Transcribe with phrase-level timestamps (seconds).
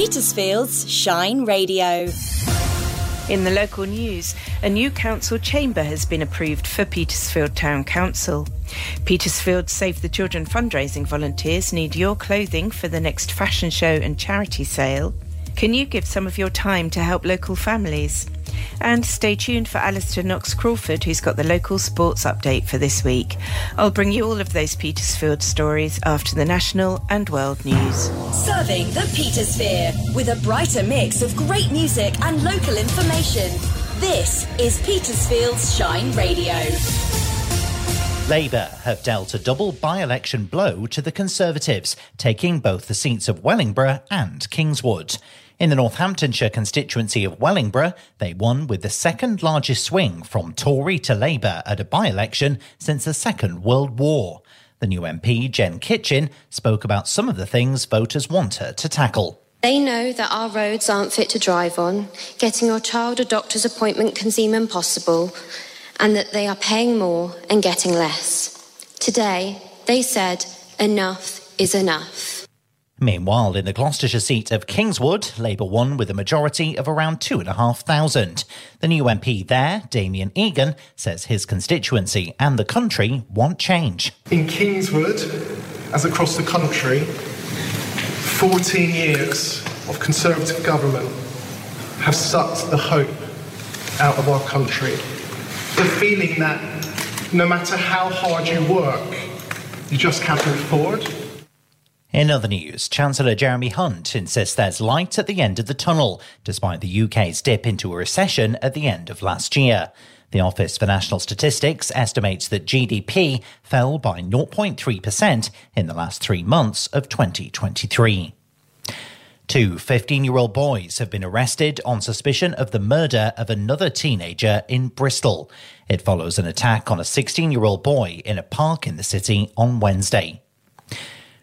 [0.00, 2.08] Petersfield's Shine Radio.
[3.28, 8.48] In the local news, a new council chamber has been approved for Petersfield Town Council.
[9.04, 14.18] Petersfield Save the Children fundraising volunteers need your clothing for the next fashion show and
[14.18, 15.12] charity sale.
[15.56, 18.26] Can you give some of your time to help local families?
[18.80, 23.04] And stay tuned for Alistair Knox Crawford, who's got the local sports update for this
[23.04, 23.36] week.
[23.76, 28.10] I'll bring you all of those Petersfield stories after the national and world news.
[28.32, 33.50] Serving the Petersphere with a brighter mix of great music and local information.
[34.00, 36.54] This is Petersfield's Shine Radio.
[38.30, 43.28] Labour have dealt a double by election blow to the Conservatives, taking both the seats
[43.28, 45.18] of Wellingborough and Kingswood.
[45.58, 51.00] In the Northamptonshire constituency of Wellingborough, they won with the second largest swing from Tory
[51.00, 54.42] to Labour at a by election since the Second World War.
[54.78, 58.88] The new MP, Gen Kitchen, spoke about some of the things voters want her to
[58.88, 59.42] tackle.
[59.60, 62.06] They know that our roads aren't fit to drive on,
[62.38, 65.34] getting your child a doctor's appointment can seem impossible,
[66.00, 68.56] and that they are paying more and getting less.
[68.98, 70.46] Today, they said,
[70.78, 72.46] enough is enough.
[73.02, 78.44] Meanwhile, in the Gloucestershire seat of Kingswood, Labour won with a majority of around 2,500.
[78.80, 84.12] The new MP there, Damien Egan, says his constituency and the country want change.
[84.30, 85.18] In Kingswood,
[85.94, 91.08] as across the country, 14 years of Conservative government
[92.00, 93.08] have sucked the hope
[93.98, 94.98] out of our country.
[95.76, 96.60] The feeling that
[97.32, 99.00] no matter how hard you work,
[99.90, 101.08] you just can't move forward.
[102.12, 106.20] In other news, Chancellor Jeremy Hunt insists there's light at the end of the tunnel,
[106.42, 109.92] despite the UK's dip into a recession at the end of last year.
[110.32, 116.42] The Office for National Statistics estimates that GDP fell by 0.3% in the last three
[116.42, 118.34] months of 2023.
[119.50, 123.90] Two 15 year old boys have been arrested on suspicion of the murder of another
[123.90, 125.50] teenager in Bristol.
[125.88, 129.02] It follows an attack on a 16 year old boy in a park in the
[129.02, 130.40] city on Wednesday.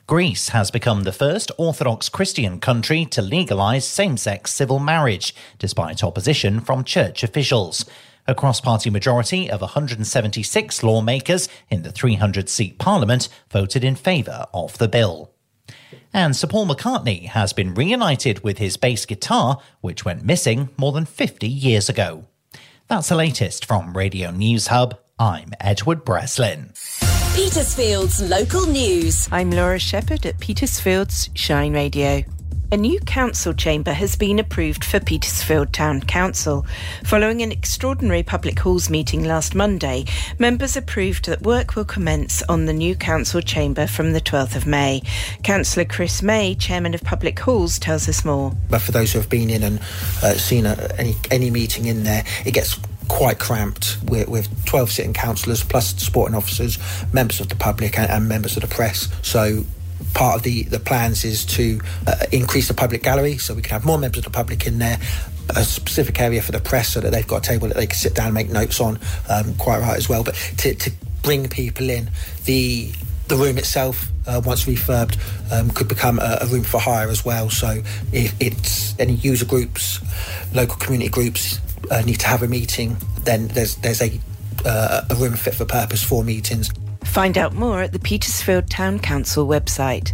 [0.07, 6.01] Greece has become the first Orthodox Christian country to legalise same sex civil marriage, despite
[6.01, 7.83] opposition from church officials.
[8.25, 14.45] A cross party majority of 176 lawmakers in the 300 seat parliament voted in favour
[14.53, 15.33] of the bill.
[16.13, 20.91] And Sir Paul McCartney has been reunited with his bass guitar, which went missing more
[20.91, 22.25] than 50 years ago.
[22.87, 24.97] That's the latest from Radio News Hub.
[25.19, 26.73] I'm Edward Breslin.
[27.35, 29.27] Petersfield's local news.
[29.31, 32.23] I'm Laura Sheppard at Petersfield's Shine Radio.
[32.69, 36.65] A new council chamber has been approved for Petersfield Town Council.
[37.05, 40.03] Following an extraordinary public halls meeting last Monday,
[40.37, 44.67] members approved that work will commence on the new council chamber from the 12th of
[44.67, 45.01] May.
[45.43, 48.51] Councillor Chris May, chairman of Public Halls, tells us more.
[48.69, 49.79] But for those who have been in and
[50.21, 54.91] uh, seen a, any any meeting in there, it gets quite cramped with, with 12
[54.91, 56.77] sitting councillors plus sporting officers,
[57.13, 59.07] members of the public and, and, members of the press.
[59.21, 59.63] So
[60.13, 63.71] part of the, the plans is to uh, increase the public gallery so we can
[63.71, 64.99] have more members of the public in there
[65.55, 67.95] a specific area for the press so that they've got a table that they can
[67.95, 68.99] sit down and make notes on
[69.29, 70.91] um, quite right as well but to, to
[71.21, 72.09] bring people in
[72.45, 72.91] the
[73.27, 75.17] the room itself, uh, once refurbed,
[75.51, 77.49] um, could become a, a, room for hire as well.
[77.49, 77.81] So
[78.13, 79.99] if it's any user groups,
[80.53, 81.59] local community groups
[81.91, 84.19] uh, need to have a meeting, then there's there's a
[84.65, 86.71] uh, a room fit for purpose for meetings.
[87.17, 90.13] Find out more at the Petersfield Town Council website.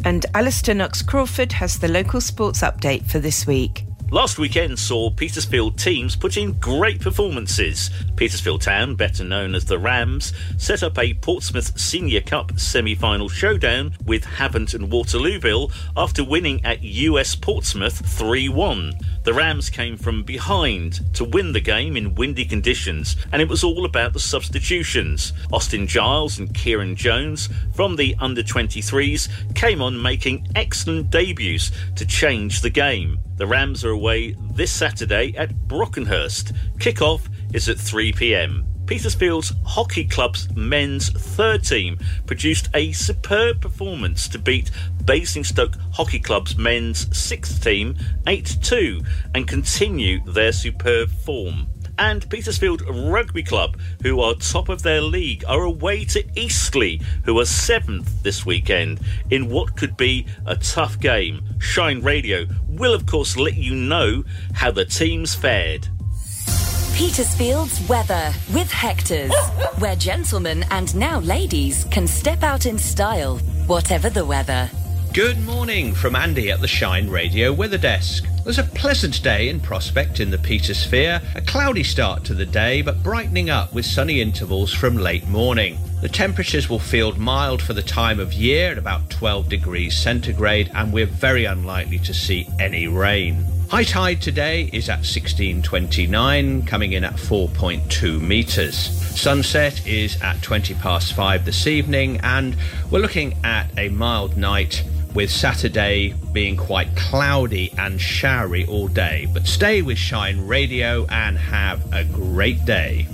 [0.05, 3.85] And Alistair Knox Crawford has the local sports update for this week.
[4.11, 7.89] Last weekend saw Petersfield teams put in great performances.
[8.15, 13.27] Petersfield Town, better known as the Rams, set up a Portsmouth Senior Cup semi final
[13.27, 18.93] showdown with Havant and Waterlooville after winning at US Portsmouth 3 1.
[19.25, 23.63] The Rams came from behind to win the game in windy conditions, and it was
[23.63, 25.33] all about the substitutions.
[25.51, 32.05] Austin Giles and Kieran Jones from the under 23s came on making excellent debuts to
[32.05, 33.17] change the game.
[33.37, 36.55] The Rams are away this Saturday at Brockenhurst.
[36.79, 38.74] Kick-off is at 3 pm.
[38.85, 41.97] Petersfield's Hockey Club's men's third team
[42.27, 44.69] produced a superb performance to beat
[45.05, 47.95] Basingstoke Hockey Club's men's sixth team
[48.27, 49.01] 8 2
[49.33, 51.67] and continue their superb form
[51.97, 57.39] and Petersfield Rugby Club, who are top of their league, are away to Eastleigh, who
[57.39, 58.99] are seventh this weekend,
[59.29, 61.41] in what could be a tough game.
[61.59, 64.23] Shine Radio will, of course, let you know
[64.53, 65.87] how the teams fared.
[66.95, 69.35] Petersfield's weather with Hector's,
[69.79, 73.37] where gentlemen and now ladies can step out in style,
[73.67, 74.69] whatever the weather.
[75.11, 78.25] Good morning from Andy at the Shine Radio Weather Desk.
[78.45, 82.81] There's a pleasant day in prospect in the Petersphere, a cloudy start to the day,
[82.81, 85.77] but brightening up with sunny intervals from late morning.
[85.99, 90.71] The temperatures will feel mild for the time of year at about 12 degrees centigrade,
[90.73, 93.45] and we're very unlikely to see any rain.
[93.69, 98.77] High tide today is at 1629, coming in at 4.2 metres.
[99.19, 102.55] Sunset is at 20 past 5 this evening, and
[102.91, 104.83] we're looking at a mild night
[105.15, 109.27] with Saturday being quite cloudy and showery all day.
[109.33, 113.07] But stay with Shine Radio and have a great day.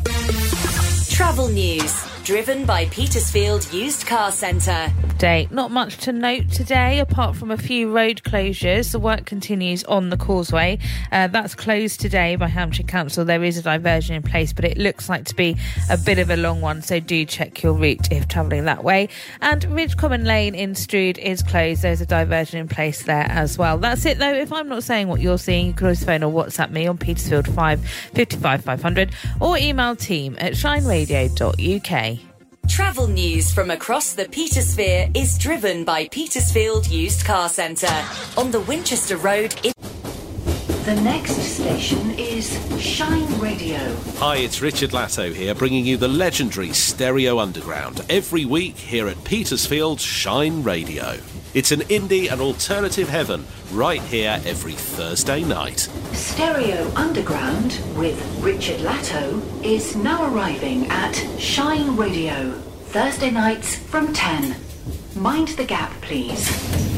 [1.10, 4.92] Travel news driven by Petersfield Used Car Centre.
[5.22, 5.48] Day.
[5.52, 8.92] Not much to note today, apart from a few road closures.
[8.92, 10.80] The work continues on the causeway.
[11.12, 13.24] Uh, that's closed today by Hampshire Council.
[13.24, 15.58] There is a diversion in place, but it looks like to be
[15.92, 19.10] a bit of a long one, so do check your route if travelling that way.
[19.42, 21.84] And Ridge Common Lane in Stroud is closed.
[21.84, 23.78] There's a diversion in place there as well.
[23.78, 24.34] That's it though.
[24.34, 26.98] If I'm not saying what you're seeing, you can always phone or WhatsApp me on
[26.98, 32.31] Petersfield 5 55 500 or email team at shineradio.uk.
[32.68, 38.04] Travel news from across the Petersphere is driven by Petersfield Used Car Centre
[38.38, 39.74] on the Winchester Road in.
[40.86, 42.50] The next station is
[42.82, 43.78] Shine Radio.
[44.18, 49.24] Hi, it's Richard Latto here, bringing you the legendary Stereo Underground every week here at
[49.24, 51.20] Petersfield Shine Radio.
[51.54, 55.80] It's an indie and alternative heaven right here every Thursday night.
[56.14, 62.52] Stereo Underground with Richard Latto is now arriving at Shine Radio.
[62.92, 64.56] Thursday nights from 10.
[65.16, 66.91] Mind the gap, please.